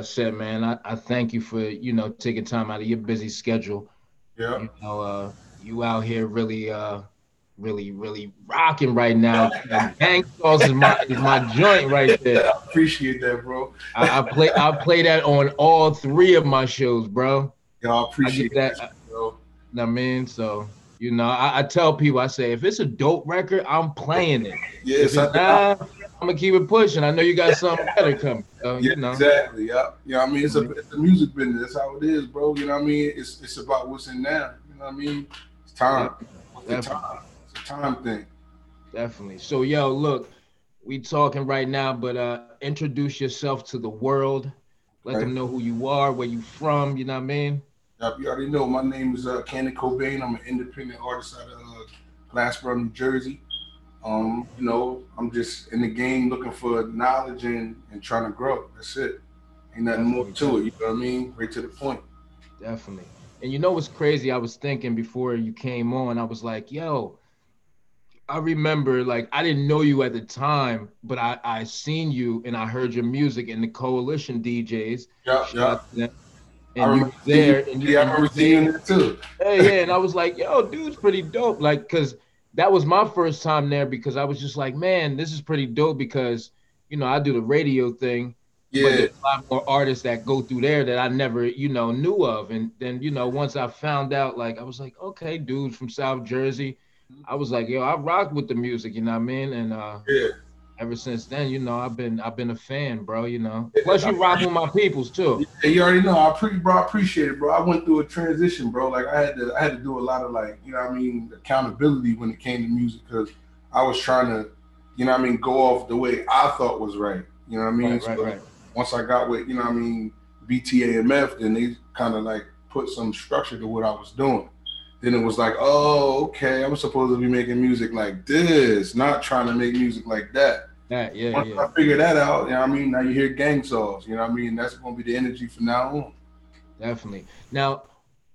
[0.00, 2.98] I said, man, I, I thank you for you know taking time out of your
[2.98, 3.88] busy schedule.
[4.36, 4.62] Yeah.
[4.62, 5.32] You know, uh,
[5.62, 7.02] you out here really, uh,
[7.58, 9.50] really, really rocking right now.
[10.40, 12.44] Sauce is my is my joint right there.
[12.44, 13.72] I appreciate that, bro.
[13.94, 17.54] I, I play I play that on all three of my shows, bro.
[17.80, 19.38] Yeah, I appreciate I that, that, bro.
[19.78, 20.68] I mean, so
[20.98, 24.46] you know, I, I, tell people, I say, if it's a dope record, I'm playing
[24.46, 24.54] it.
[24.84, 25.88] Yes, if not,
[26.20, 27.04] I'm gonna keep it pushing.
[27.04, 28.44] I know you got something better coming.
[28.62, 29.12] So, yeah, you know.
[29.12, 29.66] exactly.
[29.66, 30.22] Yeah, yeah.
[30.22, 31.60] I mean, it's a it's a music business.
[31.60, 32.54] That's how it is, bro.
[32.54, 33.12] You know what I mean?
[33.16, 34.54] It's it's about what's in now.
[34.68, 35.26] You know what I mean?
[35.64, 36.14] It's time.
[36.66, 37.18] Yeah, it's time.
[37.50, 38.26] It's a time thing.
[38.92, 39.38] Definitely.
[39.38, 40.30] So, yo, look,
[40.84, 44.50] we talking right now, but uh introduce yourself to the world.
[45.04, 46.96] Let them know who you are, where you from.
[46.96, 47.62] You know what I mean?
[48.00, 48.66] Yep, you already know.
[48.66, 50.22] My name is uh, Cannon Cobain.
[50.22, 53.40] I'm an independent artist out of uh, Glassboro, New Jersey.
[54.04, 58.36] Um, you know, I'm just in the game looking for knowledge and, and trying to
[58.36, 58.68] grow.
[58.74, 59.20] That's it.
[59.74, 60.24] Ain't nothing Definitely.
[60.24, 60.64] more to it.
[60.64, 61.34] You know what I mean?
[61.36, 62.00] Right to the point.
[62.60, 63.04] Definitely.
[63.42, 64.30] And you know what's crazy?
[64.30, 67.18] I was thinking before you came on, I was like, yo,
[68.28, 72.42] I remember like I didn't know you at the time, but I I seen you
[72.46, 75.06] and I heard your music in the coalition DJs.
[75.26, 76.06] Yeah, yeah.
[76.76, 79.18] And you there, and you, yeah, I remember seeing that too.
[79.40, 81.60] Yeah, yeah, and I was like, yo, dude's pretty dope.
[81.60, 82.16] Like, cause
[82.54, 85.66] that was my first time there because I was just like, man, this is pretty
[85.66, 86.50] dope because
[86.88, 88.34] you know I do the radio thing.
[88.70, 88.82] Yeah.
[88.82, 91.92] But there's a lot more artists that go through there that I never, you know,
[91.92, 92.50] knew of.
[92.50, 95.88] And then, you know, once I found out, like, I was like, okay, dudes from
[95.88, 96.76] South Jersey.
[97.28, 99.52] I was like, yo, I rock with the music, you know what I mean?
[99.52, 100.28] And uh yeah.
[100.78, 103.24] Ever since then, you know, I've been I've been a fan, bro.
[103.24, 103.70] You know.
[103.82, 105.44] Plus you rock with my peoples too.
[105.62, 106.18] Yeah, you already know.
[106.18, 107.52] I pretty bro, I appreciate it, bro.
[107.52, 108.88] I went through a transition, bro.
[108.88, 110.90] Like I had to I had to do a lot of like, you know I
[110.90, 113.30] mean, accountability when it came to music because
[113.72, 114.50] I was trying to,
[114.96, 117.24] you know I mean, go off the way I thought was right.
[117.48, 117.90] You know what I mean?
[117.90, 118.40] Right, right, so right.
[118.74, 120.12] Once I got with, you know I mean,
[120.48, 124.48] BTAMF, then they kind of like put some structure to what I was doing
[125.04, 129.22] then it was like, oh, okay, I'm supposed to be making music like this, not
[129.22, 130.68] trying to make music like that.
[130.88, 131.64] That, yeah, Once yeah.
[131.64, 132.90] I figure that out, you know what I mean?
[132.90, 134.54] Now you hear gang songs, you know what I mean?
[134.54, 136.12] That's gonna be the energy from now on.
[136.80, 137.26] Definitely.
[137.52, 137.84] Now,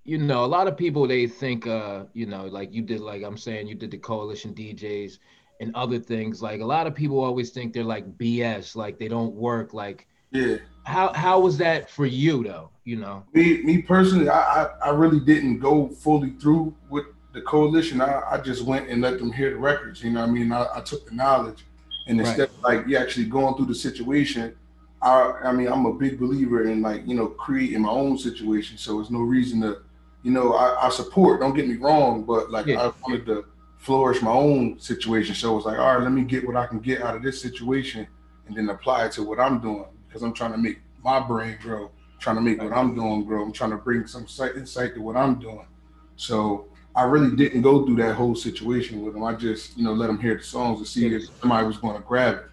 [0.04, 3.24] you know, a lot of people they think uh, you know, like you did like
[3.24, 5.20] I'm saying you did the coalition DJs
[5.60, 6.42] and other things.
[6.42, 10.08] Like a lot of people always think they're like BS, like they don't work, like
[10.32, 10.58] yeah.
[10.84, 12.70] How how was that for you though?
[12.84, 17.42] You know, me me personally, I I, I really didn't go fully through with the
[17.42, 18.02] coalition.
[18.02, 20.04] I, I just went and let them hear the records.
[20.04, 21.66] You know, I mean, I, I took the knowledge,
[22.08, 22.50] and instead right.
[22.50, 24.56] of like you actually going through the situation,
[25.02, 28.78] I I mean, I'm a big believer in like you know creating my own situation.
[28.78, 29.82] So there's no reason to,
[30.24, 31.40] you know, I, I support.
[31.40, 32.82] Don't get me wrong, but like yeah.
[32.82, 33.46] I wanted to
[33.78, 35.36] flourish my own situation.
[35.36, 37.42] So it's like, all right, let me get what I can get out of this
[37.42, 38.08] situation,
[38.48, 41.58] and then apply it to what I'm doing because I'm trying to make my brain
[41.62, 43.44] grow, trying to make what I'm doing grow.
[43.44, 44.26] I'm trying to bring some
[44.56, 45.68] insight to what I'm doing.
[46.16, 49.24] So I really didn't go through that whole situation with them.
[49.24, 51.96] I just, you know, let them hear the songs to see if somebody was going
[51.96, 52.46] to grab it.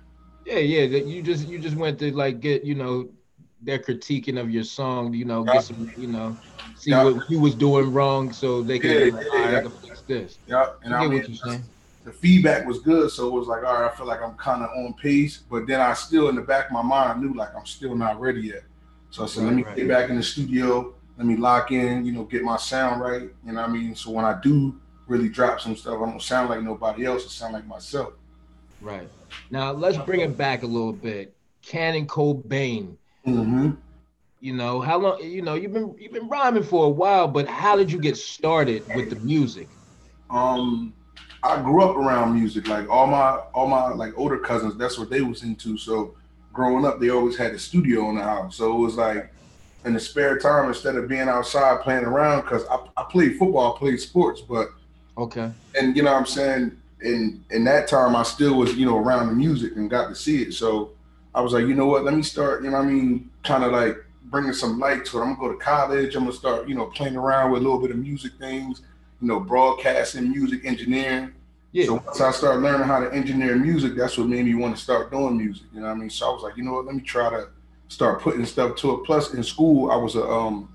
[0.44, 0.86] Yeah, yeah.
[0.86, 3.08] That You just you just went to like get, you know,
[3.62, 5.54] their critiquing of your song, you know, yeah.
[5.54, 6.36] get some, you know,
[6.76, 7.02] see yeah.
[7.02, 10.38] what you was doing wrong so they can yeah, like, right, I can fix this.
[10.46, 11.64] Yeah, and I, I mean, what you're saying
[12.06, 13.10] the feedback was good.
[13.10, 15.38] So it was like, all right, I feel like I'm kind of on pace.
[15.50, 17.96] But then I still, in the back of my mind, I knew like I'm still
[17.96, 18.62] not ready yet.
[19.10, 19.76] So I said, right, let me right.
[19.76, 20.94] get back in the studio.
[21.18, 23.22] Let me lock in, you know, get my sound right.
[23.44, 23.96] You know what I mean?
[23.96, 27.24] So when I do really drop some stuff, I don't sound like nobody else.
[27.24, 28.12] I sound like myself.
[28.80, 29.08] Right.
[29.50, 31.34] Now let's bring it back a little bit.
[31.62, 32.96] Cannon Cobain.
[33.26, 33.70] Mm-hmm.
[34.38, 37.48] You know, how long you know, you've been you've been rhyming for a while, but
[37.48, 39.68] how did you get started with the music?
[40.30, 40.92] Um
[41.46, 42.66] I grew up around music.
[42.68, 45.78] Like all my all my like older cousins, that's what they was into.
[45.78, 46.14] So
[46.52, 48.56] growing up, they always had a studio in the house.
[48.56, 49.32] So it was like
[49.84, 53.74] in the spare time, instead of being outside playing around, because I, I played football,
[53.74, 54.70] I played sports, but
[55.16, 55.50] okay.
[55.78, 56.76] And you know what I'm saying?
[57.02, 60.14] In in that time I still was, you know, around the music and got to
[60.14, 60.54] see it.
[60.54, 60.90] So
[61.34, 63.62] I was like, you know what, let me start, you know what I mean, kind
[63.62, 65.20] of like bringing some light to it.
[65.20, 67.80] I'm gonna go to college, I'm gonna start, you know, playing around with a little
[67.80, 68.82] bit of music things
[69.20, 71.32] you know, broadcasting, music engineering.
[71.76, 71.84] Yeah.
[71.84, 74.82] So once I started learning how to engineer music, that's what made me want to
[74.82, 75.66] start doing music.
[75.74, 76.08] You know what I mean?
[76.08, 77.50] So I was like, you know what, let me try to
[77.88, 79.04] start putting stuff to it.
[79.04, 80.74] Plus in school, I was a um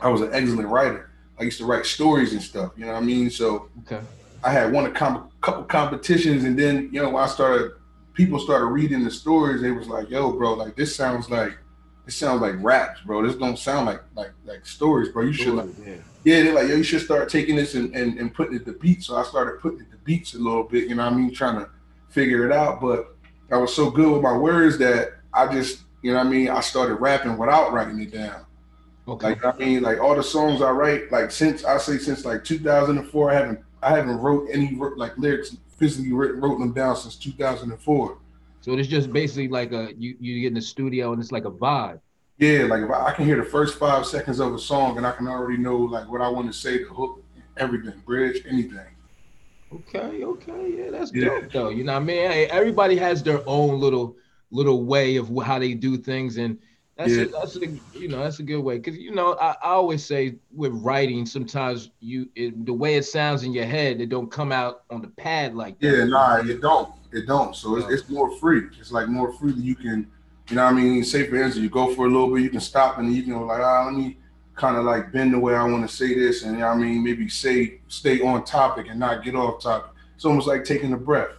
[0.00, 1.10] I was an excellent writer.
[1.40, 3.28] I used to write stories and stuff, you know what I mean?
[3.28, 3.98] So okay.
[4.44, 7.72] I had won a com- couple competitions and then, you know, when I started
[8.14, 11.58] people started reading the stories, they was like, yo, bro, like this sounds like
[12.06, 13.26] it sounds like raps, bro.
[13.26, 15.24] This don't sound like like like stories, bro.
[15.24, 15.94] You should like yeah.
[16.24, 18.72] yeah, they're like, yo, you should start taking this and, and, and putting it to
[18.72, 19.06] beats.
[19.06, 21.34] So I started putting it to beats a little bit, you know what I mean,
[21.34, 21.68] trying to
[22.08, 22.80] figure it out.
[22.80, 23.16] But
[23.50, 26.48] I was so good with my words that I just you know what I mean,
[26.48, 28.46] I started rapping without writing it down.
[29.08, 29.28] Okay.
[29.28, 32.44] Like I mean, like all the songs I write, like since I say since like
[32.44, 37.16] 2004, I haven't I haven't wrote any like lyrics physically written, wrote them down since
[37.16, 38.18] 2004.
[38.66, 41.44] So it's just basically like a you you get in the studio and it's like
[41.44, 42.00] a vibe.
[42.38, 45.06] Yeah, like if I, I, can hear the first five seconds of a song and
[45.06, 47.22] I can already know like what I want to say, the hook,
[47.58, 48.88] everything, bridge, anything.
[49.72, 51.26] Okay, okay, yeah, that's yeah.
[51.26, 51.68] dope though.
[51.68, 52.28] You know what I mean?
[52.28, 54.16] Hey, everybody has their own little
[54.50, 56.58] little way of how they do things, and
[56.96, 57.22] that's yeah.
[57.22, 60.04] a, that's a, you know that's a good way because you know I, I, always
[60.04, 64.30] say with writing sometimes you it, the way it sounds in your head it don't
[64.30, 65.98] come out on the pad like that.
[65.98, 67.56] Yeah, nah, it don't, it don't.
[67.56, 68.62] So it's, it's more free.
[68.78, 70.06] It's like more free that you can,
[70.48, 71.04] you know what I mean.
[71.04, 73.46] Say for instance, you go for a little bit, you can stop and you can
[73.46, 74.18] like ah let me
[74.54, 76.76] kind of like bend the way I want to say this, and you know I
[76.76, 79.90] mean maybe say stay on topic and not get off topic.
[80.14, 81.30] It's almost like taking a breath.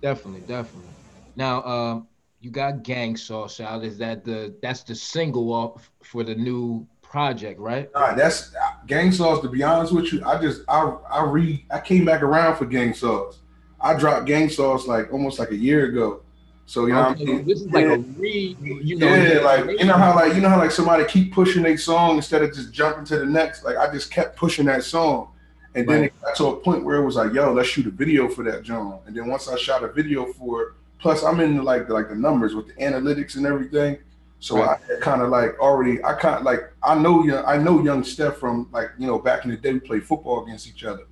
[0.00, 0.90] Definitely, definitely.
[1.36, 2.00] Now, uh,
[2.40, 3.84] you got Gang Sauce out.
[3.84, 7.90] Is that the that's the single off for the new project, right?
[7.94, 8.52] Nah, that's
[8.86, 9.40] Gang Sauce.
[9.40, 12.66] To be honest with you, I just I I read I came back around for
[12.66, 13.38] Gang Sauce.
[13.84, 16.22] I dropped Gang Sauce like almost like a year ago.
[16.66, 17.46] So you know, okay, mean?
[17.46, 17.94] this is like yeah.
[17.94, 21.04] a re, you know, yeah, like you know how like you know how like somebody
[21.04, 23.64] keep pushing a song instead of just jumping to the next.
[23.64, 25.28] Like I just kept pushing that song,
[25.74, 27.90] and then it got to a point where it was like, yo, let's shoot a
[27.90, 28.98] video for that John.
[29.06, 30.68] And then once I shot a video for it,
[31.04, 33.98] Plus, I'm in like the, like the numbers with the analytics and everything.
[34.40, 34.80] So right.
[34.90, 38.02] I kind of like already, I kind of like I know young, I know young
[38.02, 41.02] Steph from like you know back in the day we played football against each other.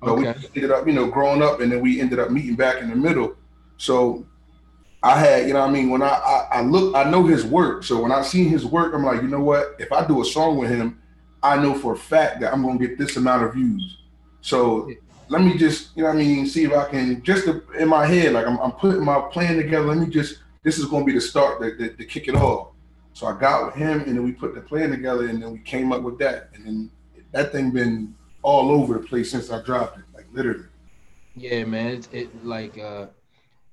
[0.00, 0.34] But okay.
[0.54, 2.90] we ended up you know growing up and then we ended up meeting back in
[2.90, 3.36] the middle.
[3.76, 4.26] So
[5.02, 7.84] I had you know I mean when I, I I look I know his work.
[7.84, 10.24] So when I seen his work, I'm like you know what if I do a
[10.24, 11.00] song with him,
[11.42, 13.98] I know for a fact that I'm gonna get this amount of views.
[14.40, 14.88] So
[15.28, 17.46] let me just, you know I mean, see if I can just
[17.78, 19.86] in my head, like I'm, I'm, putting my plan together.
[19.86, 22.34] Let me just, this is going to be the start to, to, to, kick it
[22.34, 22.68] off.
[23.12, 25.58] So I got with him and then we put the plan together and then we
[25.58, 26.50] came up with that.
[26.54, 26.90] And then
[27.32, 30.64] that thing been all over the place since I dropped it, like literally.
[31.34, 31.88] Yeah, man.
[31.88, 33.06] It's it like, uh,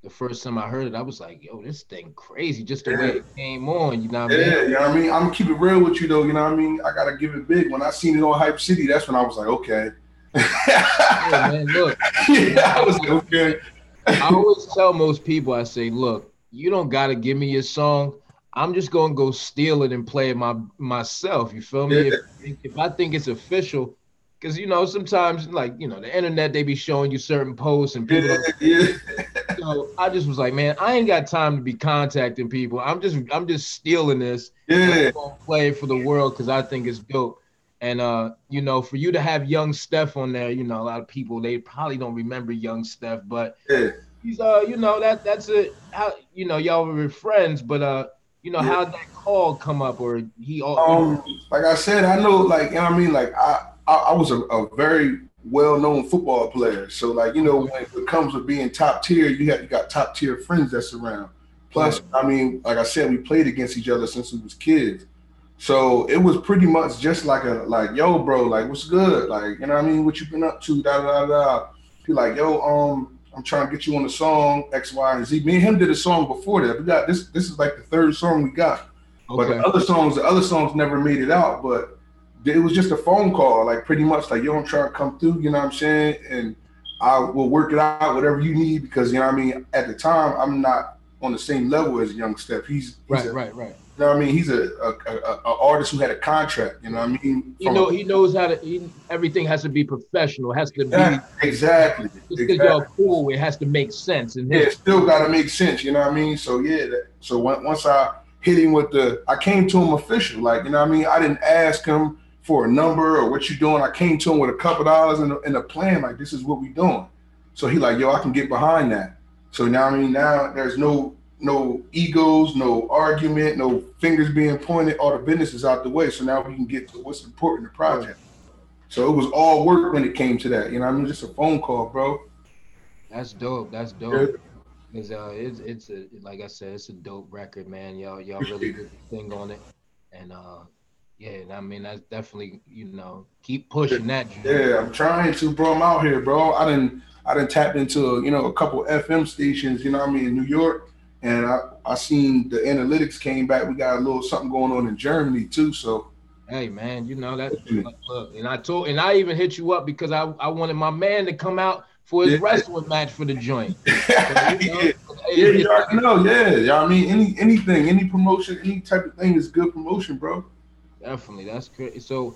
[0.04, 2.92] the first time I heard it, I was like, yo, this thing crazy, just the
[2.92, 3.00] yeah.
[3.00, 4.48] way it came on, you know what I mean?
[4.48, 5.12] Yeah, you know what I mean?
[5.12, 6.80] I'm gonna keep it real with you though, you know what I mean?
[6.86, 7.72] I gotta give it big.
[7.72, 9.90] When I seen it on Hype City, that's when I was like, okay,
[10.36, 11.98] yeah, man, look.
[12.30, 13.60] Yeah, I was okay.
[14.08, 18.14] I always tell most people, I say, look, you don't gotta give me your song.
[18.54, 21.54] I'm just gonna go steal it and play it my myself.
[21.54, 22.10] You feel me?
[22.10, 22.18] Yeah.
[22.42, 23.96] If, if I think it's official,
[24.46, 27.96] because you know sometimes like you know the internet they be showing you certain posts
[27.96, 28.38] and people.
[28.60, 28.88] Yeah, yeah.
[29.58, 32.80] So I just was like, man, I ain't got time to be contacting people.
[32.80, 34.52] I'm just I'm just stealing this.
[34.68, 35.12] Yeah.
[35.46, 37.42] play for the world because I think it's dope.
[37.82, 40.84] And uh, you know, for you to have young Steph on there, you know, a
[40.84, 43.92] lot of people they probably don't remember young Steph, but yeah.
[44.22, 48.08] he's uh, you know, that that's a how you know, y'all were friends, but uh,
[48.44, 48.68] you know, yeah.
[48.68, 52.70] how that call come up or he all um like I said, I know like
[52.70, 56.50] you know what I mean, like I I, I was a, a very well-known football
[56.50, 56.90] player.
[56.90, 59.90] So like, you know, when it comes to being top tier, you have you got
[59.90, 61.30] top tier friends that's around.
[61.72, 65.06] Plus, I mean, like I said, we played against each other since we was kids.
[65.58, 69.30] So it was pretty much just like a like, yo, bro, like what's good?
[69.30, 70.06] Like, you know what I mean?
[70.06, 70.82] What you been up to?
[70.82, 71.68] Da da da.
[72.06, 75.26] He like, yo, um, I'm trying to get you on the song X, Y, and
[75.26, 75.44] Z.
[75.44, 76.80] Me and him did a song before that.
[76.80, 77.28] We got this.
[77.28, 78.90] This is like the third song we got.
[79.30, 79.36] Okay.
[79.36, 81.64] But the other songs, the other songs never made it out.
[81.64, 81.98] But
[82.46, 85.20] it was just a phone call, like pretty much like, yo, I'm trying to come
[85.20, 85.40] through.
[85.42, 86.18] You know what I'm saying?
[86.30, 86.56] And
[87.02, 89.66] I will work it out, whatever you need, because you know what I mean.
[89.74, 92.66] At the time, I'm not on the same level as Young Steph.
[92.66, 94.36] He's, he's right, a, right, right you know what I mean?
[94.36, 96.84] He's a, a, a, a, artist who had a contract.
[96.84, 97.56] You know what I mean?
[97.60, 98.58] He know he knows how to.
[98.58, 100.52] He, everything has to be professional.
[100.52, 102.10] It has to be exactly.
[102.10, 102.68] Just because exactly.
[102.68, 104.36] y'all cool, it has to make sense.
[104.36, 105.82] And yeah, it still got to make sense.
[105.82, 106.36] You know what I mean?
[106.36, 106.88] So yeah.
[106.88, 110.42] That, so once I hit him with the, I came to him official.
[110.42, 111.06] Like you know what I mean?
[111.06, 113.82] I didn't ask him for a number or what you doing.
[113.82, 116.04] I came to him with a couple dollars and a, and a plan.
[116.04, 117.08] Like this is what we doing.
[117.56, 119.18] So he like, yo, I can get behind that.
[119.50, 124.98] So now I mean, now there's no no egos, no argument, no fingers being pointed.
[124.98, 126.12] All the business is out the way.
[126.12, 128.20] So now we can get to what's important, the project.
[128.90, 130.72] So it was all work when it came to that.
[130.72, 132.22] You know, I mean, just a phone call, bro.
[133.10, 133.72] That's dope.
[133.72, 134.40] That's dope.
[134.94, 137.98] It's, uh, it's it's a like I said, it's a dope record, man.
[137.98, 139.60] Y'all y'all really did the thing on it,
[140.14, 140.60] and uh,
[141.18, 144.28] yeah, I mean that's definitely you know keep pushing that.
[144.44, 145.74] Yeah, I'm trying to, bro.
[145.74, 146.54] I'm out here, bro.
[146.54, 149.84] I didn't I didn't tap into you know a couple FM stations.
[149.84, 150.92] You know, I mean in New York
[151.26, 153.68] and I, I seen the analytics came back.
[153.68, 155.74] We got a little something going on in Germany too.
[155.74, 156.12] So
[156.48, 157.54] hey man, you know that
[158.08, 160.92] look, and I told and I even hit you up because I, I wanted my
[160.92, 162.40] man to come out for his yeah.
[162.42, 163.76] wrestling match for the joint.
[164.06, 166.24] So, you know, yeah, yeah you already know.
[166.24, 166.84] Yeah, yeah.
[166.84, 170.46] I mean, any anything, any promotion, any type of thing is good promotion, bro.
[171.06, 172.02] Definitely, that's great.
[172.02, 172.36] So,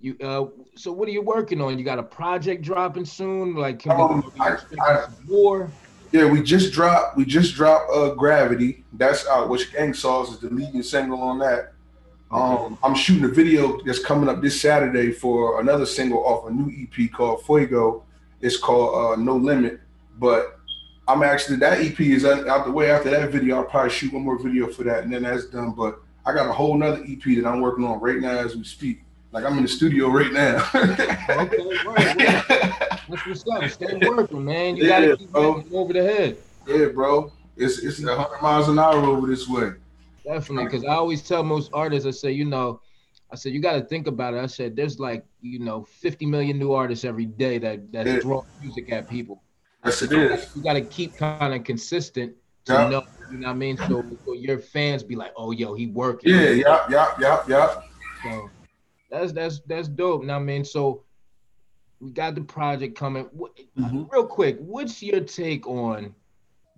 [0.00, 1.76] you uh, so what are you working on?
[1.76, 3.56] You got a project dropping soon?
[3.56, 5.68] Like, can um, we, I, I, more?
[6.12, 7.16] Yeah, we just dropped.
[7.16, 8.84] We just dropped uh, Gravity.
[8.92, 9.48] That's out.
[9.48, 11.72] Which Gang Sauce is the leading single on that.
[12.30, 16.52] Um, I'm shooting a video that's coming up this Saturday for another single off a
[16.52, 18.04] new EP called Fuego.
[18.40, 19.80] It's called uh, No Limit.
[20.18, 20.60] But
[21.08, 22.92] I'm actually that EP is out the way.
[22.92, 25.72] After that video, I'll probably shoot one more video for that, and then that's done.
[25.72, 28.64] But I got a whole nother EP that I'm working on right now as we
[28.64, 29.02] speak.
[29.32, 30.68] Like I'm in the studio right now.
[30.74, 31.06] okay,
[33.08, 33.68] That's what's up.
[33.68, 34.76] Stay working, man.
[34.76, 36.36] You yeah, gotta keep over the head.
[36.66, 37.32] Yeah, bro.
[37.56, 39.72] It's it's 100 miles an hour over this way.
[40.24, 42.80] Definitely, because I always tell most artists, I say, you know,
[43.30, 44.38] I said you got to think about it.
[44.38, 48.20] I said there's like you know 50 million new artists every day that that yeah.
[48.20, 49.42] throw music at people.
[49.84, 50.48] Yes, it is.
[50.54, 52.34] You got to keep kind of consistent
[52.66, 52.88] to yeah.
[52.88, 53.04] know.
[53.30, 53.76] You know what I mean?
[53.76, 56.30] So, so, your fans be like, oh, yo, he working.
[56.30, 57.80] Yeah, yeah, yeah, yeah, yeah.
[58.22, 58.50] So
[59.10, 60.24] that's that's that's dope.
[60.24, 61.02] Now, I mean, so
[62.00, 63.26] we got the project coming.
[63.78, 64.04] Mm-hmm.
[64.10, 66.14] Real quick, what's your take on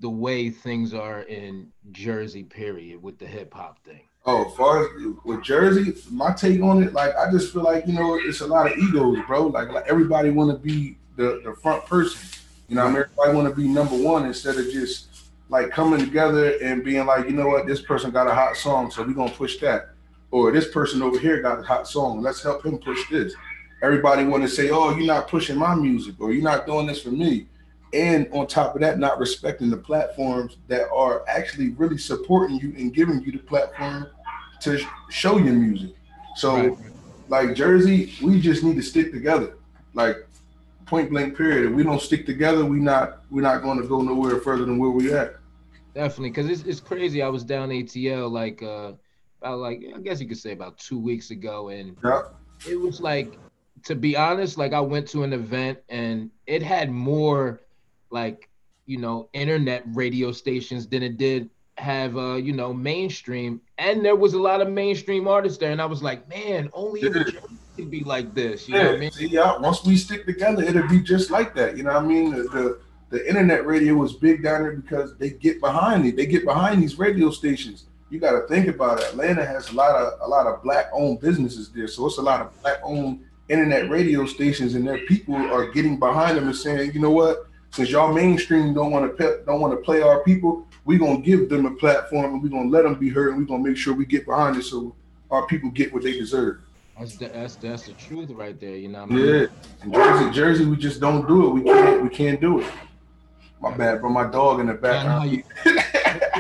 [0.01, 4.03] the way things are in Jersey, period, with the hip hop thing?
[4.25, 4.89] Oh, as far as
[5.25, 8.47] with Jersey, my take on it, like I just feel like you know it's a
[8.47, 9.47] lot of egos, bro.
[9.47, 12.21] Like, like everybody want to be the the front person.
[12.69, 15.16] You know, I mean, everybody want to be number one instead of just
[15.49, 18.91] like coming together and being like, you know what, this person got a hot song,
[18.91, 19.91] so we're gonna push that.
[20.31, 23.35] Or this person over here got a hot song, let's help him push this.
[23.83, 27.03] Everybody want to say, oh, you're not pushing my music, or you're not doing this
[27.03, 27.47] for me
[27.93, 32.75] and on top of that, not respecting the platforms that are actually really supporting you
[32.77, 34.07] and giving you the platform
[34.61, 35.95] to show your music.
[36.37, 36.79] So, right.
[37.29, 39.57] like Jersey, we just need to stick together,
[39.95, 40.26] like
[40.87, 41.37] point blank.
[41.37, 41.67] Period.
[41.67, 44.79] If we don't stick together, we not we're not going to go nowhere further than
[44.79, 45.37] where we at.
[45.95, 47.23] Definitely, because it's it's crazy.
[47.23, 48.93] I was down ATL like uh
[49.41, 51.97] about like I guess you could say about two weeks ago, and
[52.69, 53.39] it was like
[53.85, 57.61] to be honest, like I went to an event and it had more
[58.11, 58.49] like
[58.87, 64.17] you know internet radio stations than it did have uh you know mainstream and there
[64.17, 67.25] was a lot of mainstream artists there and i was like man only yeah.
[67.87, 68.83] Can be like this you yeah.
[68.83, 69.11] know what i mean?
[69.13, 72.07] See, yeah once we stick together it'll be just like that you know what i
[72.07, 72.31] mean?
[72.31, 72.79] The, the,
[73.11, 76.17] the internet radio was big down there because they get behind it.
[76.17, 77.85] They get behind these radio stations.
[78.11, 79.07] You got to think about it.
[79.07, 82.23] Atlanta has a lot of a lot of black owned businesses there so it's a
[82.23, 86.57] lot of black owned internet radio stations and their people are getting behind them and
[86.57, 87.47] saying you know what?
[87.71, 91.21] Since y'all mainstream don't want to pe- don't want to play our people, we gonna
[91.21, 93.77] give them a platform and we gonna let them be heard and we gonna make
[93.77, 94.95] sure we get behind it so
[95.31, 96.61] our people get what they deserve.
[96.99, 98.77] That's the, that's that's the truth right there.
[98.77, 99.01] You know.
[99.01, 99.27] What I mean?
[99.27, 99.47] Yeah,
[99.85, 101.51] in Jersey, Jersey, we just don't do it.
[101.51, 102.73] We can't we can't do it.
[103.61, 105.31] My bad, but my dog in the background.
[105.31, 105.43] You,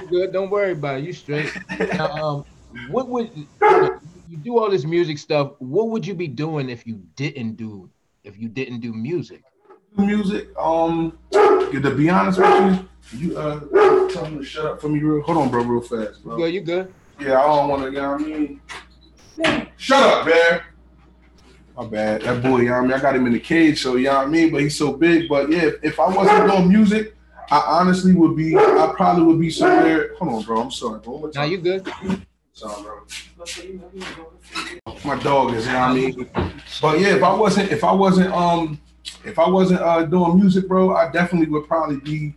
[0.08, 0.32] good.
[0.32, 1.04] Don't worry about it.
[1.04, 1.50] You straight.
[1.94, 2.44] Now, um,
[2.88, 5.52] what would you do all this music stuff?
[5.58, 7.90] What would you be doing if you didn't do
[8.24, 9.42] if you didn't do music?
[9.96, 10.48] music.
[10.58, 13.60] Um, to be honest with you, you uh
[14.10, 15.22] tell him to shut up for me real.
[15.22, 16.36] Hold on, bro, real fast, bro.
[16.36, 16.54] You good?
[16.54, 16.94] You good?
[17.20, 17.88] Yeah, I don't want to.
[17.90, 18.60] You know what I mean?
[19.76, 20.60] Shut up, man.
[21.76, 22.22] My bad.
[22.22, 22.92] That boy, you know I mean?
[22.92, 24.50] I got him in the cage, so you know what I mean?
[24.50, 25.28] But he's so big.
[25.28, 27.14] But yeah, if I wasn't doing music,
[27.50, 30.14] I honestly would be, I probably would be somewhere.
[30.16, 30.60] Hold on, bro.
[30.62, 31.30] I'm sorry, bro.
[31.34, 31.86] Now you good?
[32.54, 33.02] Sorry, bro.
[35.04, 36.30] My dog is, you know what I mean?
[36.80, 38.80] But yeah, if I wasn't, if I wasn't, um,
[39.24, 42.34] if I wasn't uh, doing music, bro, I definitely would probably be.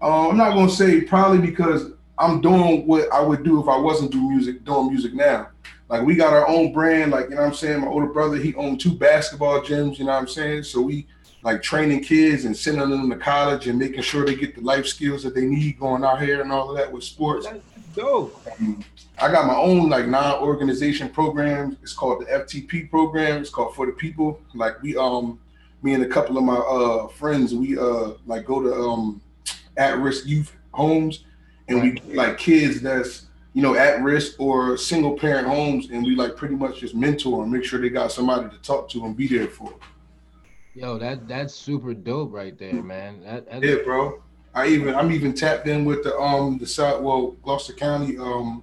[0.00, 3.76] Uh, I'm not gonna say probably because I'm doing what I would do if I
[3.76, 5.48] wasn't doing music, doing music now.
[5.90, 7.80] Like we got our own brand, like you know what I'm saying.
[7.80, 10.62] My older brother, he owned two basketball gyms, you know what I'm saying.
[10.62, 11.08] So we
[11.42, 14.86] like training kids and sending them to college and making sure they get the life
[14.86, 17.48] skills that they need going out here and all of that with sports.
[17.96, 18.40] dope.
[18.60, 18.84] Um,
[19.18, 21.76] I got my own like non-organization program.
[21.82, 23.40] It's called the FTP program.
[23.40, 24.40] It's called For the People.
[24.54, 25.40] Like we um
[25.82, 29.20] me and a couple of my uh, friends, we uh, like go to um,
[29.76, 31.24] at-risk youth homes,
[31.68, 36.14] and we like kids that's you know at risk or single parent homes, and we
[36.14, 39.16] like pretty much just mentor and make sure they got somebody to talk to and
[39.16, 39.74] be there for.
[40.74, 43.22] Yo, that that's super dope right there, man.
[43.22, 44.22] That, yeah, bro.
[44.54, 48.62] I even I'm even tapped in with the um the South well Gloucester County um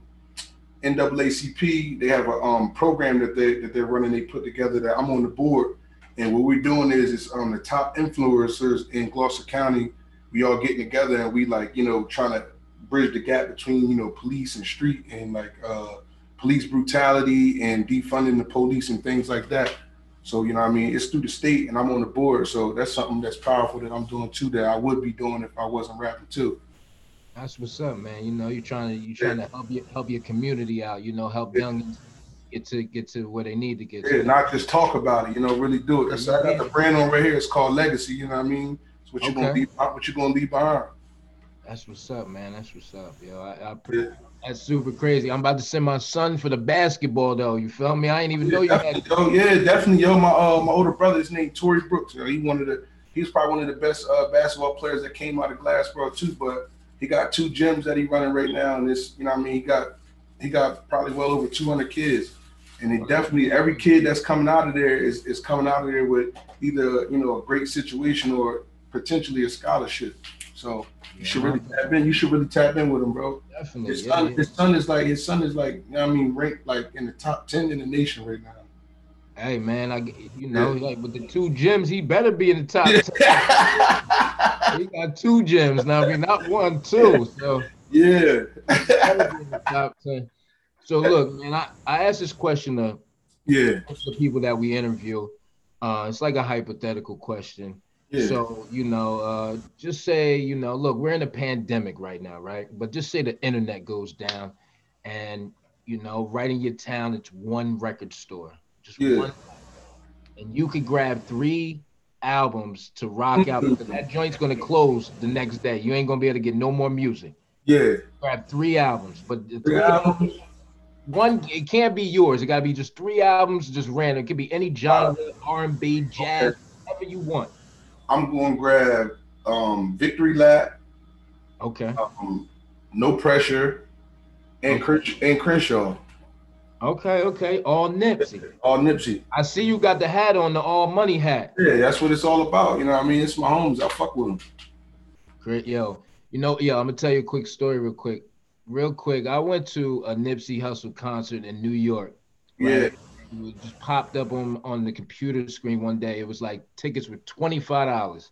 [0.83, 1.99] NAACP.
[1.99, 4.11] They have a um program that they that they're running.
[4.11, 5.77] They put together that I'm on the board
[6.17, 9.91] and what we're doing is, it's on um, the top influencers in Gloucester County.
[10.31, 12.47] We all getting together and we like, you know, trying to
[12.89, 15.97] bridge the gap between, you know, police and street and like uh,
[16.37, 19.73] police brutality and defunding the police and things like that.
[20.23, 22.49] So you know, what I mean, it's through the state, and I'm on the board.
[22.49, 24.49] So that's something that's powerful that I'm doing too.
[24.49, 26.59] That I would be doing if I wasn't rapping too.
[27.33, 28.25] That's what's up, man.
[28.25, 29.45] You know, you're trying to you're trying yeah.
[29.45, 31.01] to help your help your community out.
[31.01, 31.61] You know, help yeah.
[31.61, 31.97] young
[32.51, 34.03] get to get to where they need to get.
[34.03, 34.23] Yeah, to.
[34.23, 35.35] not just talk about it.
[35.35, 36.09] You know, really do it.
[36.09, 36.39] That's yeah.
[36.39, 37.35] I got the brand on right here.
[37.35, 38.13] It's called Legacy.
[38.13, 38.77] You know what I mean?
[39.03, 39.69] It's what you're gonna leave.
[39.75, 40.83] What you're gonna leave behind.
[41.67, 42.53] That's what's up, man.
[42.53, 43.41] That's what's up, yo.
[43.41, 44.05] I, I yeah.
[44.45, 45.29] That's super crazy.
[45.29, 47.57] I'm about to send my son for the basketball though.
[47.57, 48.07] You feel me?
[48.07, 49.05] I ain't even know you had.
[49.11, 50.17] Oh yeah, definitely, yo.
[50.17, 52.15] My uh, my older brother is named Tory Brooks.
[52.15, 55.13] Know, he one of the he's probably one of the best uh, basketball players that
[55.13, 56.31] came out of Glassboro too.
[56.39, 56.69] But
[57.01, 59.51] he got two gyms that he running right now, and this, you know, I mean,
[59.51, 59.97] he got
[60.39, 62.33] he got probably well over 200 kids,
[62.79, 65.91] and he definitely every kid that's coming out of there is is coming out of
[65.91, 70.15] there with either you know a great situation or potentially a scholarship.
[70.57, 72.03] So you should really tap in.
[72.03, 73.43] You should really tap in with him, bro.
[73.51, 73.91] Definitely.
[73.91, 76.33] His son, yeah, his son is like his son is like you know I mean
[76.33, 78.55] ranked like in the top ten in the nation right now.
[79.35, 79.97] Hey man, I
[80.35, 82.87] you know like with the two gems, he better be in the top.
[84.79, 86.03] he got two gems now.
[86.03, 87.29] I mean, not one, two.
[87.39, 87.61] So
[87.91, 88.45] yeah.
[89.69, 90.27] top ten.
[90.85, 92.97] So look, man, I, I asked this question to
[93.45, 95.27] yeah the people that we interview.
[95.83, 97.79] Uh, it's like a hypothetical question.
[98.09, 98.27] Yeah.
[98.27, 102.39] So, you know, uh, just say, you know, look, we're in a pandemic right now,
[102.39, 102.67] right?
[102.71, 104.53] But just say the internet goes down
[105.03, 105.51] and,
[105.85, 109.17] you know, right in your town, it's one record store, just yeah.
[109.17, 109.33] one.
[110.37, 111.81] And you could grab three
[112.21, 115.79] albums to rock out because that joint's going to close the next day.
[115.79, 117.33] You ain't going to be able to get no more music.
[117.65, 117.95] Yeah.
[118.21, 120.33] Grab three albums, but the three albums.
[121.07, 122.41] One, it can't be yours.
[122.41, 124.23] It got to be just three albums, just random.
[124.23, 126.59] It could be any genre, R and B, jazz, okay.
[126.85, 127.49] whatever you want.
[128.09, 129.11] I'm going to grab
[129.45, 130.79] um, Victory Lap.
[131.61, 131.93] Okay.
[131.97, 132.47] Um,
[132.93, 133.87] no pressure,
[134.63, 135.31] and okay.
[135.31, 135.97] and Crenshaw.
[136.81, 137.61] Okay, okay.
[137.63, 138.53] All Nipsey.
[138.61, 139.23] All Nipsey.
[139.35, 141.53] I see you got the hat on, the all money hat.
[141.57, 142.77] Yeah, that's what it's all about.
[142.77, 143.21] You know what I mean?
[143.21, 143.81] It's my homes.
[143.81, 144.39] I fuck with them.
[145.39, 146.03] Great, yo.
[146.29, 148.23] You know, yo, I'm gonna tell you a quick story real quick.
[148.67, 149.25] Real quick.
[149.25, 152.13] I went to a Nipsey Hussle concert in New York.
[152.59, 152.69] Right?
[152.69, 152.89] Yeah
[153.31, 156.19] it just popped up on on the computer screen one day.
[156.19, 158.31] It was like tickets were twenty five dollars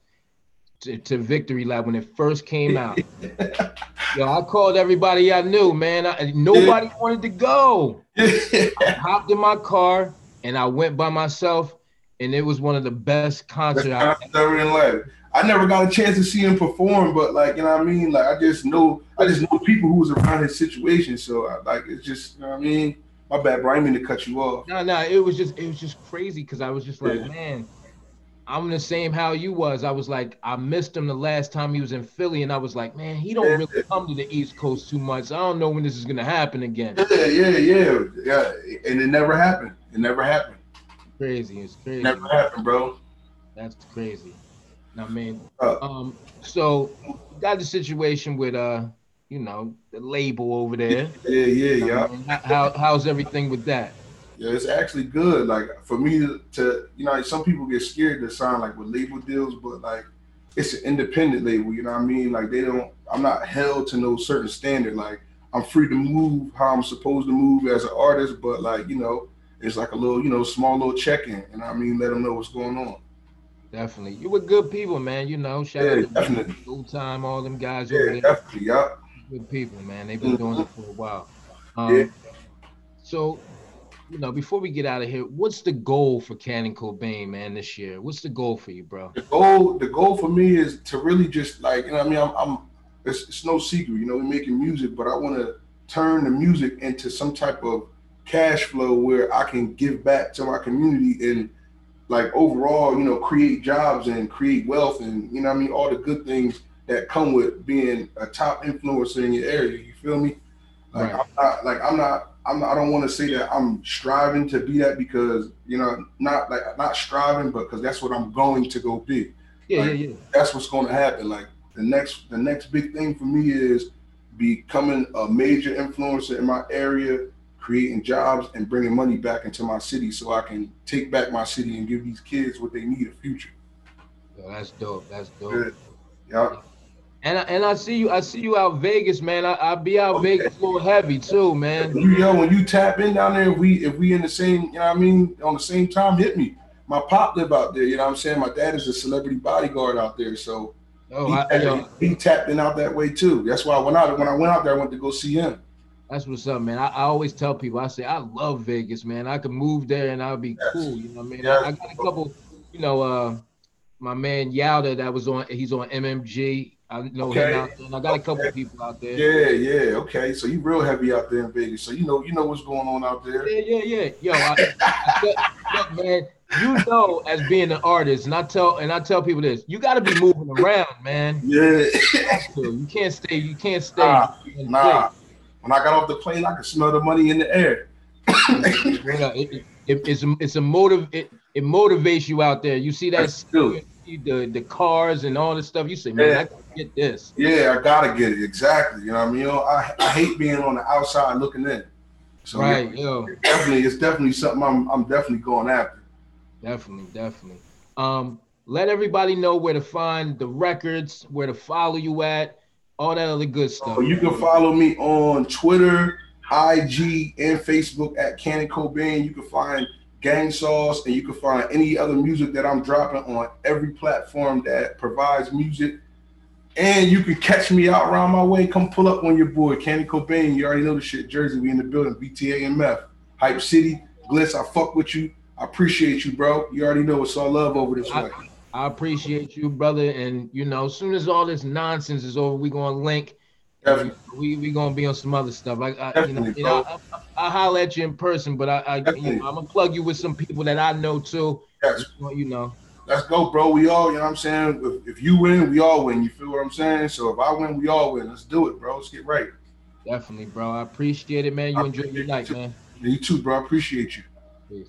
[0.82, 3.00] to, to Victory Lap when it first came out.
[4.18, 6.06] Yo, I called everybody I knew, man.
[6.06, 8.02] I, nobody wanted to go.
[8.18, 11.76] I hopped in my car and I went by myself,
[12.20, 15.02] and it was one of the best concerts I've ever in life.
[15.34, 17.84] I never got a chance to see him perform, but like you know what I
[17.84, 18.12] mean.
[18.12, 21.18] Like I just know, I just know people who was around his situation.
[21.18, 23.04] So I, like it's just you know what I mean.
[23.30, 23.72] My bad, bro.
[23.72, 24.68] I didn't mean to cut you off.
[24.68, 27.28] No, no, it was just it was just crazy because I was just like, yeah.
[27.28, 27.68] man,
[28.48, 29.84] I'm the same how you was.
[29.84, 32.58] I was like, I missed him the last time he was in Philly, and I
[32.58, 35.32] was like, man, he don't really come to the East Coast too much.
[35.32, 36.96] I don't know when this is gonna happen again.
[37.10, 38.52] Yeah, yeah, yeah, yeah.
[38.86, 39.72] And it never happened.
[39.92, 40.58] It never happened.
[41.18, 41.62] Crazy.
[41.62, 42.04] It's crazy.
[42.04, 43.00] Never happened, bro.
[43.56, 44.34] That's crazy.
[44.98, 46.92] I mean, uh, um, so
[47.42, 48.86] got the situation with uh
[49.30, 51.10] you know, the label over there.
[51.24, 52.04] Yeah, yeah, yeah.
[52.04, 53.92] Um, how how's everything with that?
[54.38, 55.48] Yeah, it's actually good.
[55.48, 56.20] Like for me
[56.54, 60.06] to, you know, some people get scared to sign like with label deals, but like
[60.56, 61.74] it's an independent label.
[61.74, 62.32] You know what I mean?
[62.32, 62.92] Like they don't.
[63.12, 64.96] I'm not held to no certain standard.
[64.96, 65.22] Like
[65.54, 68.98] I'm free to move how I'm supposed to move as an artist, but like you
[68.98, 69.30] know,
[69.62, 71.44] it's like a little, you know, small little check-in.
[71.52, 72.98] And I mean, let them know what's going on.
[73.72, 75.28] Definitely, you were good people, man.
[75.28, 76.54] You know, shout yeah, out to definitely.
[76.54, 78.22] full time, all them guys yeah, over there.
[78.22, 78.90] Definitely, yeah
[79.30, 80.08] good people, man.
[80.08, 81.28] They've been doing it for a while.
[81.78, 82.06] Um, yeah.
[83.04, 83.40] So,
[84.10, 87.54] you know, before we get out of here, what's the goal for Cannon Cobain, man,
[87.54, 88.02] this year?
[88.02, 89.12] What's the goal for you, bro?
[89.16, 92.18] The goal, the goal for me is to really just like, you know, I mean,
[92.18, 92.58] I'm, I'm
[93.06, 95.56] it's, it's no secret, you know, we're making music, but I want to
[95.88, 97.88] turn the music into some type of
[98.26, 101.50] cash flow where I can give back to my community and
[102.08, 105.90] like overall, you know, create jobs and create wealth and you know, I mean, all
[105.90, 109.78] the good things that come with being a top influencer in your area.
[109.80, 110.38] You feel me?
[110.94, 111.22] Like right.
[111.22, 114.48] I'm not like I'm not I'm not, I don't want to say that I'm striving
[114.50, 118.32] to be that because you know not like not striving, but because that's what I'm
[118.32, 119.34] going to go be.
[119.68, 120.16] Yeah, like, yeah, yeah.
[120.32, 121.28] That's what's going to happen.
[121.28, 123.90] Like the next the next big thing for me is
[124.38, 127.28] becoming a major influencer in my area,
[127.60, 131.46] creating jobs and bringing money back into my city so I can take back my
[131.46, 133.50] city and give these kids what they need a future.
[134.38, 135.10] Yo, that's dope.
[135.10, 135.74] That's dope.
[136.30, 136.58] Yeah.
[137.26, 139.46] And I, and I see you I see you out Vegas, man.
[139.46, 140.38] I I be out okay.
[140.38, 141.98] Vegas a little heavy too, man.
[141.98, 144.66] You know, when you tap in down there, if we if we in the same,
[144.66, 146.56] you know what I mean, on the same time, hit me.
[146.86, 148.40] My pop live out there, you know what I'm saying?
[148.40, 150.76] My dad is a celebrity bodyguard out there, so
[151.12, 153.42] oh, he, I, tapped, he, tapped in out that way too.
[153.42, 155.34] That's why I went out when I went out there, I went to go see
[155.34, 155.60] him.
[156.12, 156.78] That's what's up, man.
[156.78, 159.26] I, I, always tell people, I say I love Vegas, man.
[159.26, 160.70] I could move there and I'll be yes.
[160.74, 160.96] cool.
[160.96, 161.44] You know what I mean?
[161.44, 161.64] Yes.
[161.64, 162.32] I, I, got a couple,
[162.72, 163.38] you know, uh,
[163.98, 166.75] my man Yowda that was on, he's on MMG.
[166.96, 167.52] I know okay.
[167.52, 168.22] him out there, and I got okay.
[168.22, 169.18] a couple people out there.
[169.18, 170.34] Yeah, yeah, okay.
[170.34, 171.82] So you real heavy out there in Vegas.
[171.82, 173.48] So you know, you know what's going on out there.
[173.50, 174.10] Yeah, yeah, yeah.
[174.22, 175.36] Yo, I, I,
[175.76, 176.28] look, man,
[176.62, 179.78] you know, as being an artist, and I tell and I tell people this, you
[179.78, 181.42] got to be moving around, man.
[181.44, 181.86] Yeah,
[182.56, 183.36] you can't stay.
[183.36, 184.02] You can't stay.
[184.02, 185.10] Nah, nah.
[185.60, 187.90] When I got off the plane, I could smell the money in the air.
[188.28, 191.08] it, it, it, it's a, it's a motive.
[191.12, 192.78] It, it motivates you out there.
[192.78, 193.30] You see that
[194.06, 195.90] the the cars and all this stuff.
[195.90, 196.40] You say, man, yeah.
[196.40, 197.34] I gotta get this.
[197.36, 199.02] Yeah, I gotta get it exactly.
[199.02, 201.68] You know, what I mean, you know, I, I hate being on the outside looking
[201.68, 201.84] in.
[202.44, 206.04] So right, yeah, yo, definitely, it's definitely something I'm I'm definitely going after.
[206.62, 207.60] Definitely, definitely.
[207.98, 212.60] Um, let everybody know where to find the records, where to follow you at,
[212.98, 213.98] all that other good stuff.
[213.98, 216.20] Oh, you can follow me on Twitter,
[216.52, 219.24] IG, and Facebook at Cannon Cobain.
[219.24, 219.88] You can find
[220.26, 224.64] Gang Sauce, and you can find any other music that I'm dropping on every platform
[224.66, 226.00] that provides music.
[226.78, 228.66] And you can catch me out around my way.
[228.66, 230.56] Come pull up on your boy, Cannon Cobain.
[230.56, 231.28] You already know the shit.
[231.28, 232.16] Jersey, we in the building.
[232.16, 233.04] BTAMF,
[233.38, 234.60] Hype City, Glitz.
[234.60, 235.32] I fuck with you.
[235.60, 236.72] I appreciate you, bro.
[236.74, 238.32] You already know it's all love over this I, way.
[238.74, 240.10] I appreciate you, brother.
[240.10, 243.36] And you know, as soon as all this nonsense is over, we gonna link.
[243.86, 244.20] Definitely.
[244.36, 245.80] We we gonna be on some other stuff.
[245.80, 248.68] I, I you know, you know I, I, I holler at you in person, but
[248.68, 251.62] I, I you know, I'm gonna plug you with some people that I know too.
[251.84, 252.06] Yes.
[252.20, 252.74] You know.
[253.08, 253.70] Let's go, bro.
[253.70, 255.02] We all, you know what I'm saying?
[255.06, 256.24] If, if you win, we all win.
[256.24, 257.10] You feel what I'm saying?
[257.10, 258.30] So if I win, we all win.
[258.30, 258.98] Let's do it, bro.
[258.98, 259.50] Let's get right.
[260.04, 260.72] Definitely, bro.
[260.72, 261.74] I appreciate it, man.
[261.74, 262.74] You enjoy your night, man.
[263.00, 263.58] You too, bro.
[263.58, 264.24] I appreciate you.
[264.68, 264.88] Peace.